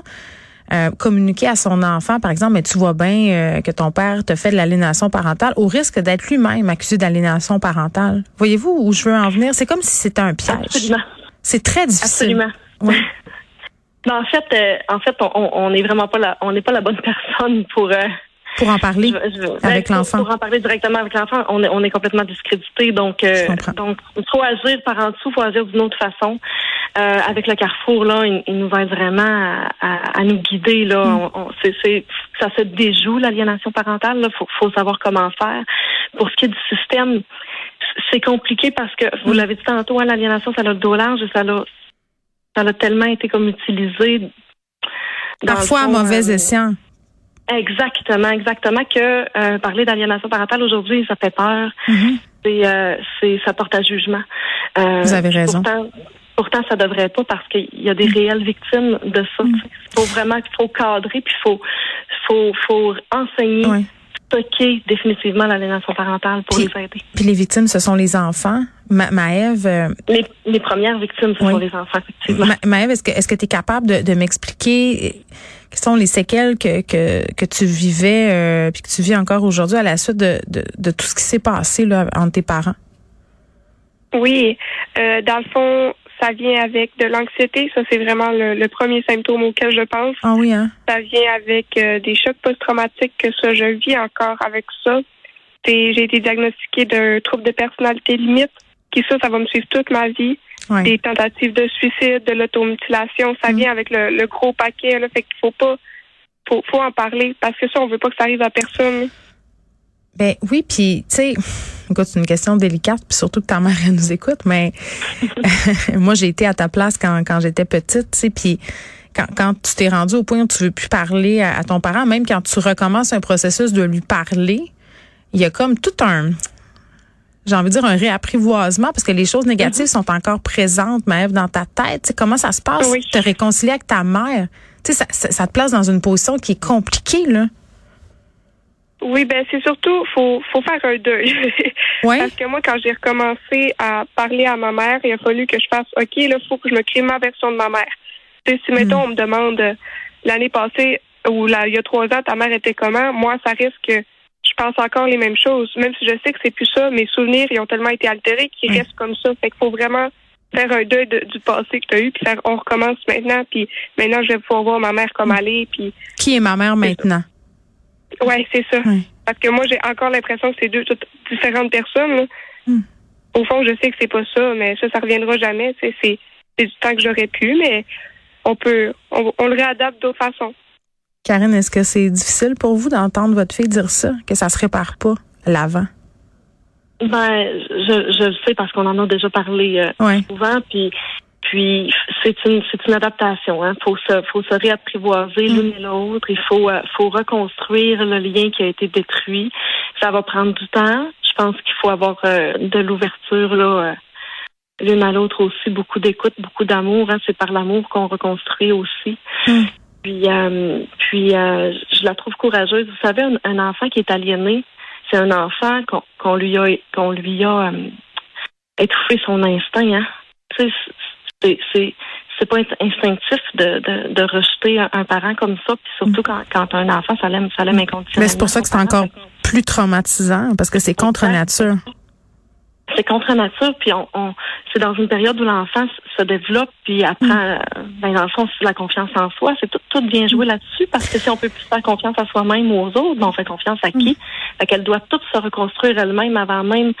euh, 0.72 0.90
communiquer 0.92 1.48
à 1.48 1.56
son 1.56 1.82
enfant, 1.82 2.20
par 2.20 2.30
exemple, 2.30 2.52
mais 2.52 2.62
tu 2.62 2.78
vois 2.78 2.92
bien 2.92 3.30
euh, 3.30 3.60
que 3.60 3.72
ton 3.72 3.90
père 3.90 4.24
te 4.24 4.36
fait 4.36 4.50
de 4.52 4.56
l'aliénation 4.56 5.10
parentale, 5.10 5.52
au 5.56 5.66
risque 5.66 5.98
d'être 5.98 6.28
lui-même 6.28 6.68
accusé 6.70 6.96
d'aliénation 6.96 7.58
parentale. 7.58 8.22
Voyez-vous 8.38 8.76
où 8.78 8.92
je 8.92 9.08
veux 9.08 9.14
en 9.16 9.28
venir? 9.30 9.52
C'est 9.54 9.66
comme 9.66 9.82
si 9.82 9.96
c'était 9.96 10.22
un 10.22 10.34
piège. 10.34 10.58
Absolument. 10.66 11.02
C'est 11.42 11.62
très 11.62 11.86
difficile. 11.86 12.36
Absolument. 12.40 12.52
Ouais. 12.82 13.00
Ben, 14.06 14.14
en 14.14 14.24
fait, 14.24 14.44
euh, 14.56 14.78
en 14.88 14.98
fait, 15.00 15.14
on- 15.20 15.30
on 15.34 15.50
on 15.66 15.70
n'est 15.70 15.82
vraiment 15.82 16.08
pas 16.08 16.18
la, 16.18 16.38
on 16.40 16.52
n'est 16.52 16.62
pas 16.62 16.72
la 16.72 16.80
bonne 16.80 16.96
personne 17.04 17.64
pour. 17.74 17.90
Pour 18.58 18.68
en 18.68 18.78
parler. 18.78 19.08
je- 19.08 19.30
je- 19.30 19.40
ben, 19.46 19.58
Avec 19.70 19.86
pour- 19.86 19.96
l'enfant. 19.96 20.18
Pour 20.18 20.30
en 20.34 20.38
parler 20.38 20.58
directement 20.60 20.98
avec 20.98 21.14
l'enfant, 21.14 21.44
on 21.48 21.62
est, 21.62 21.68
on 21.68 21.82
est 21.84 21.90
complètement 21.90 22.24
discrédité. 22.24 22.92
Donc, 22.92 23.22
euh, 23.24 23.46
donc, 23.76 23.98
il 24.16 24.24
faut 24.30 24.42
agir 24.42 24.82
par 24.84 24.98
en 24.98 25.10
dessous, 25.10 25.28
il 25.30 25.32
faut 25.34 25.42
agir 25.42 25.64
d'une 25.66 25.80
autre 25.82 25.96
façon. 25.98 26.38
Euh, 26.98 27.18
avec 27.28 27.46
le 27.46 27.54
Carrefour, 27.54 28.04
là, 28.04 28.26
il, 28.26 28.42
il 28.48 28.58
nous 28.58 28.68
aide 28.76 28.88
vraiment 28.88 29.22
à, 29.22 29.68
à- 29.80 30.20
à 30.20 30.24
nous 30.24 30.38
guider. 30.38 30.84
Là, 30.84 31.04
Mm. 31.04 31.20
On- 31.22 31.30
on- 31.34 31.50
ça 32.40 32.48
se 32.56 32.62
déjoue 32.62 33.18
l'aliénation 33.18 33.70
parentale. 33.70 34.18
Il 34.18 34.32
faut, 34.36 34.46
faut 34.58 34.70
savoir 34.72 34.98
comment 34.98 35.30
faire. 35.40 35.62
Pour 36.18 36.28
ce 36.30 36.34
qui 36.34 36.46
est 36.46 36.48
du 36.48 36.58
système, 36.68 37.22
c'est 38.10 38.20
compliqué 38.20 38.72
parce 38.72 38.94
que 38.96 39.04
vous 39.24 39.32
Mm. 39.32 39.36
l'avez 39.36 39.54
dit 39.54 39.62
tantôt, 39.64 40.00
hein, 40.00 40.04
l'aliénation, 40.04 40.52
ça 40.54 40.62
a 40.62 40.64
le 40.64 40.74
dos 40.74 40.96
large 40.96 41.22
et 41.22 41.30
ça 41.32 41.44
l'a, 41.44 41.64
ça 42.56 42.62
a 42.62 42.72
tellement 42.72 43.06
été 43.06 43.28
comme 43.28 43.48
utilisé. 43.48 44.28
Parfois 45.46 45.80
à 45.82 45.84
fond, 45.84 45.92
mauvais 45.92 46.28
euh, 46.30 46.34
escient. 46.34 46.72
Exactement, 47.52 48.30
exactement. 48.30 48.84
Que 48.84 49.24
euh, 49.36 49.58
parler 49.58 49.84
d'aliénation 49.84 50.28
parentale 50.28 50.62
aujourd'hui, 50.62 51.04
ça 51.08 51.16
fait 51.16 51.34
peur. 51.34 51.70
Mhm. 51.88 52.18
C'est, 52.44 52.66
euh, 52.66 52.96
c'est, 53.20 53.40
ça 53.44 53.52
porte 53.52 53.74
à 53.74 53.82
jugement. 53.82 54.22
Euh, 54.78 55.02
Vous 55.02 55.12
avez 55.12 55.28
raison. 55.28 55.62
Pourtant, 55.62 55.90
pourtant, 56.36 56.60
ça 56.68 56.76
devrait 56.76 57.08
pas 57.08 57.24
parce 57.24 57.46
qu'il 57.48 57.68
y 57.74 57.90
a 57.90 57.94
des 57.94 58.06
réelles 58.06 58.44
victimes 58.44 58.98
de 59.04 59.24
ça. 59.36 59.44
Mm. 59.44 59.56
Il 59.64 59.98
faut 59.98 60.06
vraiment, 60.14 60.36
faut 60.58 60.68
cadrer, 60.68 61.20
puis 61.20 61.34
il 61.36 61.42
faut, 61.42 61.60
faut, 62.28 62.52
faut 62.66 62.94
enseigner, 63.12 63.66
Ouais. 63.66 63.84
Stocker 64.30 64.82
définitivement 64.86 65.46
l'aliénation 65.46 65.92
parentale 65.94 66.42
pour 66.44 66.56
Puis- 66.56 66.68
les 66.74 66.82
aider. 66.84 67.00
Puis 67.14 67.24
les 67.24 67.32
victimes, 67.32 67.66
ce 67.66 67.78
sont 67.78 67.94
les 67.94 68.14
enfants. 68.16 68.62
Ma 68.88 69.10
Maëve, 69.10 69.66
euh, 69.66 69.88
Les, 70.08 70.24
les 70.46 70.58
premières 70.60 70.98
victimes, 70.98 71.34
ce 71.38 71.44
Oui. 71.44 71.52
sont 71.52 71.58
les 71.58 71.74
enfants, 71.74 71.98
effectivement. 71.98 72.46
Ma- 72.46 72.56
Maëve, 72.68 72.90
est-ce 72.90 73.02
que 73.02 73.10
est-ce 73.12 73.28
que 73.28 73.34
tu 73.34 73.44
es 73.44 73.48
capable 73.48 73.86
de, 73.86 74.02
de 74.02 74.14
m'expliquer 74.14 75.14
euh, 75.16 75.18
quelles 75.70 75.78
sont 75.78 75.94
les 75.94 76.06
séquelles 76.06 76.56
que, 76.58 76.80
que, 76.80 77.22
que 77.34 77.44
tu 77.44 77.64
vivais 77.66 78.28
euh, 78.32 78.70
puis 78.72 78.82
que 78.82 78.88
tu 78.88 79.02
vis 79.02 79.14
encore 79.16 79.44
aujourd'hui 79.44 79.76
à 79.76 79.82
la 79.84 79.96
suite 79.96 80.16
de, 80.16 80.40
de, 80.48 80.64
de 80.76 80.90
tout 80.90 81.06
ce 81.06 81.14
qui 81.14 81.22
s'est 81.22 81.38
passé 81.38 81.86
là, 81.86 82.06
entre 82.16 82.32
tes 82.32 82.42
parents? 82.42 82.74
Oui, 84.12 84.58
euh, 84.98 85.22
dans 85.22 85.38
le 85.38 85.44
fond, 85.52 85.94
ça 86.20 86.32
vient 86.32 86.62
avec 86.62 86.90
de 86.98 87.06
l'anxiété. 87.06 87.70
Ça, 87.74 87.82
c'est 87.90 87.98
vraiment 87.98 88.30
le, 88.30 88.54
le 88.54 88.68
premier 88.68 89.02
symptôme 89.08 89.42
auquel 89.42 89.72
je 89.74 89.82
pense. 89.82 90.16
Ah 90.22 90.34
oui, 90.36 90.52
hein? 90.52 90.70
Ça 90.88 91.00
vient 91.00 91.32
avec 91.34 91.66
euh, 91.78 91.98
des 92.00 92.14
chocs 92.14 92.36
post-traumatiques 92.42 93.14
que 93.18 93.28
ça, 93.40 93.54
je 93.54 93.64
vis 93.64 93.96
encore 93.98 94.36
avec 94.44 94.66
ça. 94.84 95.00
J'ai 95.66 96.04
été 96.04 96.20
diagnostiquée 96.20 96.84
d'un 96.86 97.20
trouble 97.20 97.42
de 97.44 97.50
personnalité 97.52 98.16
limite, 98.16 98.50
qui 98.90 99.04
ça, 99.08 99.16
ça 99.22 99.28
va 99.28 99.38
me 99.38 99.46
suivre 99.46 99.66
toute 99.70 99.90
ma 99.90 100.08
vie. 100.08 100.38
Ouais. 100.68 100.82
Des 100.84 100.98
tentatives 100.98 101.52
de 101.52 101.66
suicide, 101.68 102.24
de 102.24 102.32
l'automutilation, 102.32 103.36
ça 103.42 103.52
Mm. 103.52 103.56
vient 103.56 103.70
avec 103.72 103.90
le, 103.90 104.10
le 104.10 104.26
gros 104.26 104.52
paquet. 104.52 104.98
Là, 104.98 105.08
fait 105.08 105.22
qu'il 105.22 105.36
faut 105.40 105.50
pas, 105.52 105.76
faut, 106.48 106.62
faut 106.70 106.80
en 106.80 106.92
parler 106.92 107.34
parce 107.40 107.56
que 107.58 107.68
ça, 107.68 107.80
on 107.80 107.86
veut 107.88 107.98
pas 107.98 108.08
que 108.10 108.16
ça 108.16 108.24
arrive 108.24 108.42
à 108.42 108.50
personne. 108.50 109.08
Ben 110.16 110.34
oui, 110.50 110.64
puis 110.66 111.04
tu 111.08 111.16
sais, 111.16 111.34
écoute, 111.90 112.06
c'est 112.06 112.18
une 112.18 112.26
question 112.26 112.56
délicate, 112.56 113.00
puis 113.08 113.16
surtout 113.16 113.40
que 113.40 113.46
ta 113.46 113.60
mère 113.60 113.76
elle 113.86 113.94
nous 113.94 114.12
écoute, 114.12 114.40
mais 114.44 114.72
moi 115.94 116.14
j'ai 116.14 116.28
été 116.28 116.46
à 116.46 116.54
ta 116.54 116.68
place 116.68 116.98
quand, 116.98 117.22
quand 117.26 117.40
j'étais 117.40 117.64
petite, 117.64 118.10
tu 118.10 118.18
sais, 118.18 118.30
puis 118.30 118.58
quand, 119.14 119.26
quand 119.36 119.54
tu 119.62 119.74
t'es 119.74 119.88
rendu 119.88 120.16
au 120.16 120.22
point 120.22 120.40
où 120.40 120.46
tu 120.46 120.64
veux 120.64 120.70
plus 120.70 120.88
parler 120.88 121.40
à, 121.40 121.58
à 121.58 121.64
ton 121.64 121.80
parent, 121.80 122.06
même 122.06 122.26
quand 122.26 122.42
tu 122.42 122.58
recommences 122.58 123.12
un 123.12 123.20
processus 123.20 123.72
de 123.72 123.82
lui 123.82 124.00
parler, 124.00 124.72
il 125.32 125.40
y 125.40 125.44
a 125.44 125.50
comme 125.50 125.78
tout 125.78 125.94
un 126.00 126.30
j'ai 127.46 127.56
envie 127.56 127.70
de 127.70 127.74
dire 127.74 127.84
un 127.84 127.96
réapprivoisement 127.96 128.88
parce 128.92 129.02
que 129.02 129.12
les 129.12 129.24
choses 129.24 129.46
négatives 129.46 129.86
sont 129.86 130.10
encore 130.10 130.40
présentes, 130.40 131.06
Maëve, 131.06 131.32
dans 131.32 131.48
ta 131.48 131.64
tête. 131.66 132.02
Tu 132.02 132.08
sais, 132.08 132.14
comment 132.14 132.36
ça 132.36 132.52
se 132.52 132.60
passe 132.60 132.86
Oui. 132.88 133.00
te 133.10 133.18
réconcilier 133.18 133.72
avec 133.72 133.86
ta 133.86 134.04
mère? 134.04 134.48
Tu 134.84 134.92
sais, 134.92 134.98
ça, 134.98 135.06
ça, 135.10 135.30
ça 135.30 135.46
te 135.46 135.52
place 135.52 135.72
dans 135.72 135.82
une 135.82 136.00
position 136.00 136.38
qui 136.38 136.52
est 136.52 136.62
compliquée, 136.62 137.26
là. 137.26 137.46
Oui, 139.02 139.24
ben 139.24 139.44
c'est 139.50 139.62
surtout 139.62 140.04
faut 140.14 140.42
faut 140.52 140.62
faire 140.62 140.78
un 140.84 140.96
deuil. 140.98 141.32
Ouais. 142.02 142.18
Parce 142.18 142.34
que 142.34 142.44
moi, 142.46 142.60
quand 142.64 142.76
j'ai 142.82 142.92
recommencé 142.92 143.74
à 143.78 144.04
parler 144.16 144.46
à 144.46 144.56
ma 144.56 144.72
mère, 144.72 145.00
il 145.04 145.12
a 145.12 145.18
fallu 145.18 145.46
que 145.46 145.58
je 145.58 145.66
fasse 145.68 145.86
OK, 145.96 146.16
là, 146.16 146.36
il 146.40 146.46
faut 146.48 146.56
que 146.56 146.68
je 146.70 146.74
me 146.74 146.82
crée 146.82 147.02
ma 147.02 147.18
version 147.18 147.50
de 147.52 147.56
ma 147.56 147.68
mère. 147.68 147.92
Tu 148.46 148.52
sais, 148.54 148.60
si 148.64 148.72
mettons, 148.72 149.02
on 149.02 149.08
me 149.08 149.14
demande 149.14 149.60
euh, 149.60 149.74
l'année 150.24 150.48
passée 150.48 151.00
ou 151.28 151.46
là, 151.46 151.66
il 151.66 151.74
y 151.74 151.78
a 151.78 151.82
trois 151.82 152.04
ans, 152.06 152.22
ta 152.24 152.34
mère 152.36 152.50
était 152.52 152.72
comment, 152.72 153.12
moi, 153.12 153.36
ça 153.44 153.52
risque 153.52 153.76
que 153.86 153.92
je 154.42 154.52
pense 154.56 154.74
encore 154.78 155.06
les 155.06 155.18
mêmes 155.18 155.36
choses. 155.36 155.70
Même 155.76 155.92
si 155.98 156.06
je 156.06 156.14
sais 156.24 156.32
que 156.32 156.38
c'est 156.42 156.50
plus 156.54 156.68
ça, 156.74 156.88
mes 156.90 157.06
souvenirs, 157.08 157.48
ils 157.50 157.60
ont 157.60 157.66
tellement 157.66 157.90
été 157.90 158.08
altérés 158.08 158.48
qu'ils 158.48 158.72
restent 158.72 158.96
comme 158.96 159.14
ça. 159.16 159.30
Fait 159.40 159.50
qu'il 159.50 159.58
faut 159.58 159.70
vraiment 159.70 160.08
faire 160.54 160.72
un 160.72 160.84
deuil 160.84 161.06
de- 161.06 161.24
du 161.26 161.38
passé 161.40 161.80
que 161.80 161.86
tu 161.90 161.94
as 161.96 162.00
eu, 162.00 162.10
puis 162.10 162.24
faire 162.24 162.40
on 162.44 162.56
recommence 162.56 162.98
maintenant, 163.06 163.44
puis 163.50 163.68
maintenant 163.98 164.22
je 164.22 164.28
vais 164.32 164.38
pouvoir 164.38 164.62
voir 164.62 164.80
ma 164.80 164.92
mère 164.92 165.12
comme 165.14 165.32
elle 165.38 165.46
est, 165.48 165.68
puis 165.70 165.92
Qui 166.16 166.36
est 166.36 166.40
ma 166.40 166.56
mère 166.56 166.76
maintenant? 166.76 167.22
Ouais, 168.26 168.46
c'est 168.52 168.64
ça. 168.70 168.78
Ouais. 168.80 169.00
Parce 169.24 169.38
que 169.38 169.48
moi, 169.48 169.64
j'ai 169.70 169.78
encore 169.88 170.10
l'impression 170.10 170.50
que 170.52 170.58
c'est 170.60 170.68
deux 170.68 170.84
toutes 170.84 171.04
différentes 171.30 171.70
personnes. 171.70 172.16
là. 172.16 172.24
Hmm. 172.66 172.80
Au 173.34 173.44
fond, 173.44 173.62
je 173.62 173.70
sais 173.80 173.90
que 173.90 173.96
c'est 174.00 174.10
pas 174.10 174.24
ça, 174.34 174.54
mais 174.56 174.74
ça, 174.80 174.88
ça 174.92 174.98
reviendra 175.00 175.36
jamais. 175.38 175.74
C'est 175.80 175.94
c'est 176.02 176.18
du 176.58 176.72
temps 176.80 176.94
que 176.94 177.00
j'aurais 177.00 177.26
pu, 177.28 177.54
mais 177.56 177.84
on 178.44 178.54
peut, 178.56 178.92
on, 179.10 179.32
on 179.38 179.46
le 179.46 179.54
réadapte 179.54 180.02
d'autres 180.02 180.18
façons. 180.18 180.52
Karine, 181.24 181.54
est-ce 181.54 181.70
que 181.70 181.82
c'est 181.82 182.10
difficile 182.10 182.54
pour 182.58 182.74
vous 182.76 182.88
d'entendre 182.88 183.34
votre 183.34 183.54
fille 183.54 183.68
dire 183.68 183.88
ça, 183.90 184.12
que 184.26 184.34
ça 184.34 184.48
se 184.48 184.58
répare 184.58 184.96
pas 184.98 185.14
l'avant? 185.46 185.86
Ben, 187.00 187.46
je, 187.70 188.12
je 188.18 188.24
le 188.28 188.34
sais 188.46 188.54
parce 188.54 188.70
qu'on 188.72 188.84
en 188.86 188.98
a 188.98 189.06
déjà 189.06 189.30
parlé 189.30 189.78
euh, 189.78 190.04
Ouais. 190.04 190.20
souvent, 190.28 190.60
puis 190.68 190.90
puis 191.50 191.92
c'est 192.22 192.36
une 192.44 192.62
c'est 192.70 192.86
une 192.86 192.94
adaptation. 192.94 193.64
Hein. 193.64 193.74
Faut 193.82 193.96
se 193.96 194.22
faut 194.30 194.42
se 194.44 194.54
réapprivoiser 194.54 195.48
Mm. 195.48 195.56
l'une 195.56 195.72
et 195.76 195.80
l'autre. 195.80 196.30
Il 196.30 196.38
faut 196.48 196.70
euh, 196.70 196.80
faut 196.96 197.08
reconstruire 197.10 198.04
le 198.04 198.18
lien 198.18 198.50
qui 198.50 198.62
a 198.62 198.66
été 198.66 198.86
détruit. 198.86 199.50
Ça 200.00 200.12
va 200.12 200.22
prendre 200.22 200.52
du 200.54 200.68
temps. 200.68 201.08
Je 201.28 201.32
pense 201.36 201.56
qu'il 201.62 201.74
faut 201.80 201.90
avoir 201.90 202.18
euh, 202.24 202.52
de 202.56 202.78
l'ouverture 202.78 203.52
là. 203.56 203.64
euh, 203.64 203.94
l'une 204.80 205.02
à 205.02 205.10
l'autre 205.10 205.42
aussi, 205.42 205.70
beaucoup 205.70 205.98
d'écoute, 205.98 206.34
beaucoup 206.38 206.64
d'amour. 206.64 207.10
Hein. 207.10 207.18
C'est 207.26 207.36
par 207.36 207.50
l'amour 207.50 207.88
qu'on 207.88 208.06
reconstruit 208.06 208.70
aussi. 208.70 209.18
Mm. 209.48 209.64
Puis, 210.04 210.22
puis 210.98 211.28
je 211.30 212.04
la 212.04 212.14
trouve 212.14 212.34
courageuse. 212.36 212.86
Vous 212.86 213.06
savez, 213.06 213.22
un, 213.22 213.36
un 213.44 213.58
enfant 213.58 213.88
qui 213.88 213.98
est 213.98 214.10
aliéné, 214.10 214.62
c'est 215.10 215.18
un 215.18 215.32
enfant 215.32 215.82
qu'on 215.88 216.02
qu'on 216.18 216.36
lui 216.36 216.56
a 216.56 216.66
qu'on 216.94 217.10
lui 217.10 217.42
a 217.44 217.72
étouffé 218.78 219.20
son 219.26 219.42
instinct. 219.42 219.92
Hein. 219.92 220.06
C'est 221.42 221.58
c'est 221.72 221.94
c'est 222.40 222.46
pas 222.46 222.56
instinctif 222.56 223.38
de, 223.54 223.80
de, 223.80 224.14
de 224.14 224.22
rejeter 224.22 224.78
un, 224.78 225.04
parent 225.04 225.34
comme 225.34 225.56
ça, 225.66 225.74
puis 225.76 225.92
surtout 225.98 226.22
quand, 226.22 226.40
quand 226.50 226.74
un 226.74 226.88
enfant, 226.88 227.14
ça 227.20 227.28
l'aime, 227.28 227.50
ça 227.54 227.64
l'aime 227.64 227.78
inconditionnellement. 227.78 228.18
Mais 228.18 228.28
c'est 228.28 228.38
pour 228.38 228.48
ça 228.48 228.62
que 228.62 228.68
c'est 228.68 228.78
encore 228.78 229.06
plus 229.42 229.62
traumatisant, 229.62 230.54
parce 230.56 230.70
que 230.70 230.78
c'est 230.78 230.94
contre 230.94 231.26
nature. 231.26 231.76
C'est 233.00 233.08
contre 233.08 233.32
nature, 233.32 233.72
puis 233.78 233.94
on, 233.94 234.06
on 234.12 234.34
c'est 234.70 234.78
dans 234.78 234.92
une 234.92 235.08
période 235.08 235.40
où 235.40 235.44
l'enfant 235.44 235.86
se 236.18 236.22
développe, 236.22 236.68
puis 236.84 237.02
apprend, 237.02 237.26
mm. 237.26 237.62
ben, 238.02 238.12
dans 238.12 238.24
le 238.24 238.28
fond, 238.28 238.46
la 238.60 238.74
confiance 238.74 239.08
en 239.16 239.30
soi. 239.30 239.54
C'est 239.58 239.70
tout, 239.70 239.78
tout 239.88 240.02
bien 240.02 240.28
joué 240.28 240.44
là-dessus, 240.44 240.86
parce 240.92 241.08
que 241.08 241.18
si 241.18 241.30
on 241.30 241.36
peut 241.38 241.48
plus 241.48 241.64
faire 241.64 241.82
confiance 241.82 242.14
à 242.18 242.26
soi-même 242.26 242.70
ou 242.70 242.82
aux 242.82 242.88
autres, 242.88 243.18
ben, 243.18 243.28
on 243.28 243.32
fait 243.32 243.46
confiance 243.46 243.78
à 243.82 243.90
qui? 243.90 244.10
Mm. 244.10 244.60
Fait 244.60 244.66
qu'elle 244.66 244.84
doit 244.84 245.00
tout 245.00 245.20
se 245.32 245.38
reconstruire 245.38 245.98
elle-même 245.98 246.36
avant 246.36 246.62
même 246.62 246.92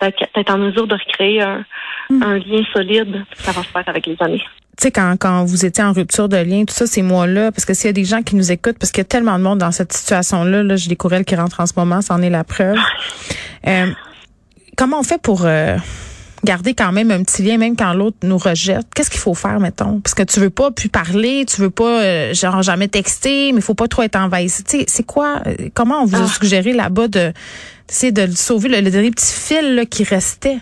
d'être 0.00 0.54
en 0.54 0.58
mesure 0.58 0.86
de 0.86 0.94
recréer 0.94 1.42
un, 1.42 1.64
mm. 2.08 2.22
un 2.22 2.38
lien 2.38 2.62
solide. 2.72 3.24
Ça 3.34 3.50
va 3.50 3.64
se 3.64 3.68
faire 3.68 3.84
avec 3.88 4.06
les 4.06 4.16
années 4.20 4.44
tu 4.78 4.84
sais, 4.84 4.90
quand, 4.92 5.16
quand 5.18 5.44
vous 5.44 5.66
étiez 5.66 5.82
en 5.82 5.92
rupture 5.92 6.28
de 6.28 6.36
lien, 6.36 6.64
tout 6.64 6.72
ça, 6.72 6.86
ces 6.86 7.02
mois-là, 7.02 7.50
parce 7.50 7.64
que 7.64 7.74
s'il 7.74 7.86
y 7.86 7.90
a 7.90 7.92
des 7.92 8.04
gens 8.04 8.22
qui 8.22 8.36
nous 8.36 8.52
écoutent, 8.52 8.78
parce 8.78 8.92
qu'il 8.92 9.00
y 9.00 9.06
a 9.06 9.06
tellement 9.06 9.36
de 9.36 9.42
monde 9.42 9.58
dans 9.58 9.72
cette 9.72 9.92
situation-là, 9.92 10.62
là, 10.62 10.76
j'ai 10.76 10.88
des 10.88 10.94
courriels 10.94 11.24
qui 11.24 11.34
rentrent 11.34 11.58
en 11.58 11.66
ce 11.66 11.72
moment, 11.76 12.00
c'en 12.00 12.22
est 12.22 12.30
la 12.30 12.44
preuve. 12.44 12.78
Euh, 13.66 13.86
comment 14.78 15.00
on 15.00 15.02
fait 15.02 15.20
pour 15.20 15.44
euh, 15.44 15.76
garder 16.44 16.74
quand 16.74 16.92
même 16.92 17.10
un 17.10 17.22
petit 17.22 17.42
lien, 17.42 17.58
même 17.58 17.76
quand 17.76 17.92
l'autre 17.92 18.18
nous 18.22 18.38
rejette? 18.38 18.86
Qu'est-ce 18.94 19.10
qu'il 19.10 19.20
faut 19.20 19.34
faire, 19.34 19.60
mettons? 19.60 20.00
Parce 20.00 20.14
que 20.14 20.22
tu 20.22 20.40
veux 20.40 20.50
pas 20.50 20.70
plus 20.70 20.88
parler, 20.88 21.44
tu 21.44 21.60
veux 21.60 21.70
pas, 21.70 22.02
euh, 22.02 22.32
genre, 22.32 22.62
jamais 22.62 22.88
texter, 22.88 23.52
mais 23.52 23.58
il 23.58 23.62
faut 23.62 23.74
pas 23.74 23.88
trop 23.88 24.02
être 24.02 24.16
envahi. 24.16 24.48
C'est 24.48 25.06
quoi, 25.06 25.42
comment 25.74 26.02
on 26.02 26.04
vous 26.06 26.16
a 26.16 26.24
ah. 26.24 26.28
suggéré 26.28 26.72
là-bas 26.72 27.08
de, 27.08 27.32
de 27.32 28.26
sauver 28.28 28.68
le, 28.68 28.90
dernier 28.90 29.10
petit 29.10 29.34
fil 29.34 29.74
là, 29.74 29.84
qui 29.84 30.04
restait? 30.04 30.58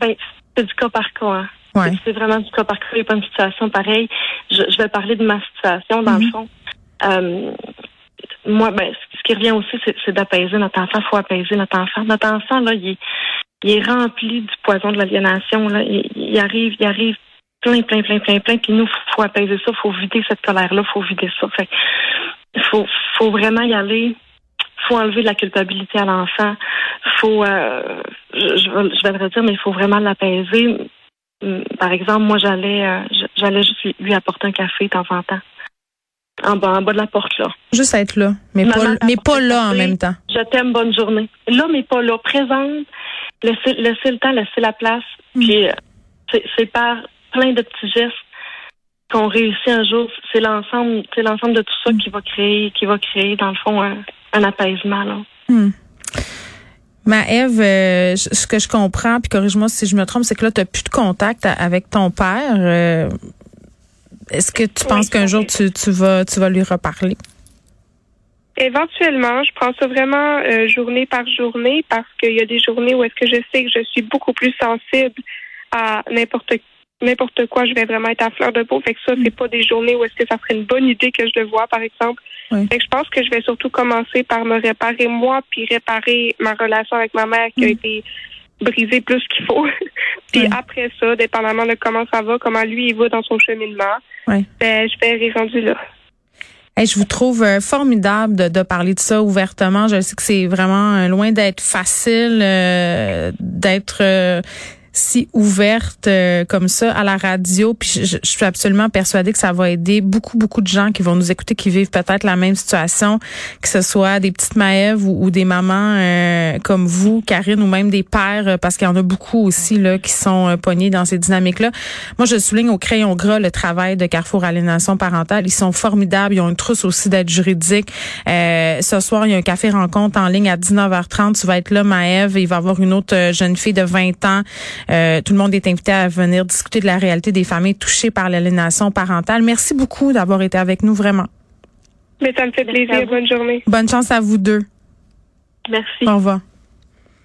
Ben, 0.00 0.14
c'est 0.56 0.64
du 0.64 0.74
cas 0.74 0.88
par 0.88 1.12
cas. 1.12 1.44
Hein. 1.74 1.92
C'est 2.04 2.12
vraiment 2.12 2.40
du 2.40 2.50
cas 2.50 2.64
par 2.64 2.78
cas. 2.78 2.86
Il 2.92 2.96
n'y 2.96 3.00
a 3.02 3.04
pas 3.04 3.14
une 3.14 3.22
situation 3.22 3.70
pareille. 3.70 4.08
Je, 4.50 4.76
vais 4.78 4.88
parler 4.88 5.16
de 5.16 5.24
ma 5.24 5.38
situation, 5.40 6.02
dans 6.02 6.18
le 6.18 6.24
mhm. 6.24 6.30
fond. 6.32 6.48
Euh, 7.04 7.52
moi, 8.46 8.70
ben, 8.70 8.92
ce 9.16 9.22
qui 9.22 9.34
revient 9.34 9.52
aussi, 9.52 9.78
c'est 10.04 10.12
d'apaiser 10.12 10.58
notre 10.58 10.80
enfant. 10.80 10.98
Il 10.98 11.08
faut 11.10 11.16
apaiser 11.16 11.56
notre 11.56 11.78
enfant. 11.78 12.04
Notre 12.04 12.28
enfant, 12.28 12.60
là, 12.60 12.74
il 12.74 12.90
est, 12.90 12.98
il 13.62 13.78
est 13.78 13.86
rempli 13.86 14.42
du 14.42 14.54
poison 14.62 14.90
de 14.92 14.98
l'aliénation. 14.98 15.68
Il, 16.16 16.38
arrive, 16.38 16.74
il 16.78 16.86
arrive 16.86 17.16
plein, 17.60 17.82
plein, 17.82 18.02
plein, 18.02 18.18
plein, 18.18 18.40
plein. 18.40 18.56
Puis 18.58 18.72
nous, 18.72 18.84
il 18.84 19.14
faut 19.14 19.22
apaiser 19.22 19.58
ça. 19.64 19.72
Faut 19.80 19.92
vider 19.92 20.24
cette 20.28 20.40
colère-là. 20.42 20.82
Faut 20.92 21.02
vider 21.02 21.30
ça. 21.40 21.48
Fait 21.56 21.68
faut, 22.70 22.86
faut 23.18 23.30
vraiment 23.30 23.62
y 23.62 23.74
aller 23.74 24.16
faut 24.88 24.96
enlever 24.96 25.22
de 25.22 25.26
la 25.26 25.34
culpabilité 25.34 25.98
à 25.98 26.04
l'enfant. 26.04 26.56
Faut, 27.18 27.44
euh, 27.44 28.02
je, 28.34 28.56
je, 28.58 29.02
vais 29.02 29.18
le 29.18 29.28
dire, 29.28 29.42
mais 29.42 29.52
il 29.52 29.58
faut 29.58 29.72
vraiment 29.72 29.98
l'apaiser. 29.98 30.76
Par 31.78 31.92
exemple, 31.92 32.22
moi, 32.22 32.38
j'allais 32.38 32.86
euh, 32.86 33.00
j'allais 33.36 33.62
juste 33.62 34.00
lui 34.00 34.14
apporter 34.14 34.48
un 34.48 34.52
café 34.52 34.84
de 34.84 34.90
temps 34.90 35.04
en 35.10 35.22
temps. 35.22 35.40
En 36.44 36.56
bas, 36.56 36.70
en 36.70 36.82
bas 36.82 36.92
de 36.92 36.98
la 36.98 37.06
porte, 37.06 37.38
là. 37.38 37.48
Juste 37.72 37.94
être 37.94 38.16
là, 38.16 38.34
mais 38.54 38.66
pas, 38.66 38.96
mais 39.06 39.16
pas 39.16 39.40
là 39.40 39.70
en 39.70 39.74
même 39.74 39.96
temps. 39.96 40.14
Je 40.28 40.42
t'aime, 40.50 40.72
bonne 40.72 40.92
journée. 40.94 41.28
Là, 41.48 41.66
mais 41.70 41.84
pas 41.84 42.02
là. 42.02 42.18
Présente, 42.18 42.86
laisser 43.42 44.10
le 44.10 44.18
temps, 44.18 44.32
laisser 44.32 44.60
la 44.60 44.72
place. 44.72 45.04
Mm. 45.34 45.40
Puis, 45.40 45.68
euh, 45.68 45.72
c'est 46.56 46.66
par 46.66 46.96
plein 47.32 47.52
de 47.52 47.62
petits 47.62 47.90
gestes 47.94 48.14
qu'on 49.10 49.28
réussit 49.28 49.68
un 49.68 49.84
jour. 49.84 50.08
C'est 50.32 50.40
l'ensemble, 50.40 51.04
c'est 51.14 51.22
l'ensemble 51.22 51.54
de 51.54 51.62
tout 51.62 51.74
ça 51.84 51.92
mm. 51.92 51.98
qui 51.98 52.10
va 52.10 52.20
créer, 52.22 52.70
qui 52.72 52.86
va 52.86 52.98
créer, 52.98 53.36
dans 53.36 53.50
le 53.50 53.56
fond, 53.62 53.80
un, 53.80 53.98
un 54.32 54.42
apaisement, 54.42 55.04
là. 55.04 55.18
Ma 57.04 57.28
Eve, 57.28 57.60
euh, 57.60 58.14
ce 58.16 58.46
que 58.46 58.58
je 58.60 58.68
comprends, 58.68 59.20
puis 59.20 59.28
corrige-moi 59.28 59.68
si 59.68 59.86
je 59.86 59.96
me 59.96 60.06
trompe, 60.06 60.22
c'est 60.22 60.36
que 60.36 60.44
là, 60.44 60.52
tu 60.52 60.60
n'as 60.60 60.64
plus 60.64 60.84
de 60.84 60.88
contact 60.88 61.46
avec 61.46 61.90
ton 61.90 62.10
père. 62.10 62.54
Euh, 62.56 63.08
est-ce 64.30 64.52
que 64.52 64.64
tu 64.64 64.84
penses 64.86 65.08
qu'un 65.08 65.26
jour 65.26 65.44
tu, 65.46 65.70
tu, 65.72 65.90
vas 65.90 66.24
tu 66.24 66.40
vas 66.40 66.48
lui 66.48 66.62
reparler? 66.62 67.16
Éventuellement, 68.56 69.42
je 69.44 69.50
prends 69.54 69.72
ça 69.80 69.86
vraiment 69.86 70.38
euh, 70.38 70.68
journée 70.68 71.06
par 71.06 71.26
journée 71.26 71.84
parce 71.88 72.06
qu'il 72.20 72.34
y 72.34 72.40
a 72.40 72.46
des 72.46 72.58
journées 72.58 72.94
où 72.94 73.02
est-ce 73.02 73.14
que 73.14 73.26
je 73.26 73.40
sais 73.52 73.64
que 73.64 73.70
je 73.74 73.82
suis 73.84 74.02
beaucoup 74.02 74.32
plus 74.32 74.52
sensible 74.60 75.22
à 75.70 76.02
n'importe 76.10 76.52
n'importe 77.02 77.46
quoi, 77.46 77.66
je 77.66 77.74
vais 77.74 77.84
vraiment 77.84 78.08
être 78.08 78.22
à 78.22 78.30
fleur 78.30 78.52
de 78.52 78.62
peau. 78.62 78.80
Fait 78.80 78.94
que 78.94 79.00
ça, 79.04 79.14
c'est 79.22 79.34
pas 79.34 79.48
des 79.48 79.62
journées 79.62 79.96
où 79.96 80.04
est-ce 80.04 80.14
que 80.14 80.26
ça 80.30 80.38
serait 80.38 80.54
une 80.54 80.64
bonne 80.64 80.84
idée 80.84 81.10
que 81.10 81.24
je 81.26 81.40
le 81.40 81.46
vois, 81.46 81.66
par 81.66 81.82
exemple. 81.82 82.22
Fait 82.50 82.78
que 82.78 82.84
je 82.84 82.88
pense 82.88 83.08
que 83.08 83.24
je 83.24 83.30
vais 83.30 83.40
surtout 83.40 83.70
commencer 83.70 84.22
par 84.22 84.44
me 84.44 84.60
réparer 84.60 85.08
moi, 85.08 85.40
puis 85.50 85.66
réparer 85.70 86.36
ma 86.38 86.52
relation 86.52 86.96
avec 86.96 87.14
ma 87.14 87.26
mère 87.26 87.48
qui 87.56 87.64
a 87.64 87.68
mm. 87.68 87.70
été 87.70 88.04
brisée 88.62 89.00
plus 89.00 89.22
qu'il 89.28 89.44
faut. 89.46 89.66
puis 90.32 90.46
après 90.50 90.90
ça, 90.98 91.16
dépendamment 91.16 91.66
de 91.66 91.76
comment 91.80 92.04
ça 92.12 92.22
va, 92.22 92.38
comment 92.38 92.62
lui 92.62 92.88
il 92.88 92.94
va 92.94 93.08
dans 93.08 93.22
son 93.22 93.38
cheminement, 93.38 93.96
ben, 94.26 94.44
je 94.60 94.98
vais 95.00 95.32
rendu 95.32 95.60
là. 95.60 95.76
je 96.78 96.98
vous 96.98 97.04
trouve 97.04 97.42
euh, 97.42 97.60
formidable 97.60 98.36
de, 98.36 98.48
de, 98.48 98.62
parler 98.62 98.94
de 98.94 99.00
ça 99.00 99.22
ouvertement. 99.22 99.88
Je 99.88 100.00
sais 100.00 100.14
que 100.14 100.22
c'est 100.22 100.46
vraiment 100.46 100.94
euh, 100.94 101.08
loin 101.08 101.32
d'être 101.32 101.60
facile 101.60 102.40
euh, 102.42 103.32
d'être 103.40 104.02
si 104.92 105.28
ouverte 105.32 106.06
euh, 106.06 106.44
comme 106.44 106.68
ça 106.68 106.92
à 106.92 107.02
la 107.02 107.16
radio. 107.16 107.74
Puis 107.74 108.04
je, 108.04 108.18
suis 108.22 108.44
absolument 108.44 108.90
persuadée 108.90 109.32
que 109.32 109.38
ça 109.38 109.52
va 109.52 109.70
aider 109.70 110.00
beaucoup, 110.00 110.36
beaucoup 110.36 110.60
de 110.60 110.66
gens 110.66 110.92
qui 110.92 111.02
vont 111.02 111.16
nous 111.16 111.30
écouter, 111.30 111.54
qui 111.54 111.70
vivent 111.70 111.90
peut-être 111.90 112.24
la 112.24 112.36
même 112.36 112.54
situation, 112.54 113.18
que 113.60 113.68
ce 113.68 113.80
soit 113.80 114.20
des 114.20 114.32
petites 114.32 114.56
Maëves 114.56 115.06
ou, 115.06 115.30
des 115.30 115.44
mamans 115.44 115.94
euh, 115.96 116.58
comme 116.62 116.86
vous, 116.86 117.22
Karine, 117.26 117.62
ou 117.62 117.66
même 117.66 117.90
des 117.90 118.02
pères, 118.02 118.46
euh, 118.46 118.56
parce 118.58 118.76
qu'il 118.76 118.86
y 118.86 118.90
en 118.90 118.96
a 118.96 119.02
beaucoup 119.02 119.46
aussi 119.46 119.78
là 119.78 119.98
qui 119.98 120.12
sont 120.12 120.56
pognés 120.60 120.90
dans 120.90 121.04
ces 121.04 121.18
dynamiques-là. 121.18 121.70
Moi, 122.18 122.26
je 122.26 122.38
souligne 122.38 122.68
au 122.68 122.78
crayon 122.78 123.14
gras 123.14 123.38
le 123.38 123.50
travail 123.50 123.96
de 123.96 124.06
Carrefour 124.06 124.44
Aliénation 124.44 124.96
Parentale. 124.96 125.46
Ils 125.46 125.50
sont 125.50 125.72
formidables. 125.72 126.34
Ils 126.34 126.40
ont 126.40 126.50
une 126.50 126.56
trousse 126.56 126.84
aussi 126.84 127.08
d'aide 127.08 127.30
juridique. 127.30 127.90
ce 128.26 128.98
soir, 129.00 129.26
il 129.26 129.32
y 129.32 129.34
a 129.34 129.38
un 129.38 129.42
café 129.42 129.70
rencontre 129.70 130.20
en 130.20 130.28
ligne 130.28 130.50
à 130.50 130.56
19h30. 130.56 131.40
Tu 131.40 131.46
vas 131.46 131.56
être 131.56 131.70
là, 131.70 131.82
Maëve. 131.84 132.38
Il 132.38 132.46
va 132.46 132.56
y 132.56 132.58
avoir 132.58 132.80
une 132.80 132.92
autre 132.92 133.30
jeune 133.32 133.56
fille 133.56 133.72
de 133.72 133.82
20 133.82 134.24
ans 134.24 134.42
euh, 134.90 135.20
tout 135.22 135.32
le 135.32 135.38
monde 135.38 135.54
est 135.54 135.66
invité 135.66 135.92
à 135.92 136.08
venir 136.08 136.44
discuter 136.44 136.80
de 136.80 136.86
la 136.86 136.98
réalité 136.98 137.32
des 137.32 137.44
familles 137.44 137.74
touchées 137.74 138.10
par 138.10 138.28
l'aliénation 138.28 138.90
parentale. 138.90 139.42
Merci 139.42 139.74
beaucoup 139.74 140.12
d'avoir 140.12 140.42
été 140.42 140.58
avec 140.58 140.82
nous, 140.82 140.94
vraiment. 140.94 141.26
Mais 142.20 142.32
ça 142.36 142.46
me 142.46 142.52
fait 142.52 142.64
plaisir. 142.64 143.06
Bonne 143.06 143.26
journée. 143.26 143.62
Bonne 143.66 143.88
chance 143.88 144.10
à 144.10 144.20
vous 144.20 144.38
deux. 144.38 144.60
Merci. 145.68 146.06
Au 146.06 146.16
revoir. 146.16 146.40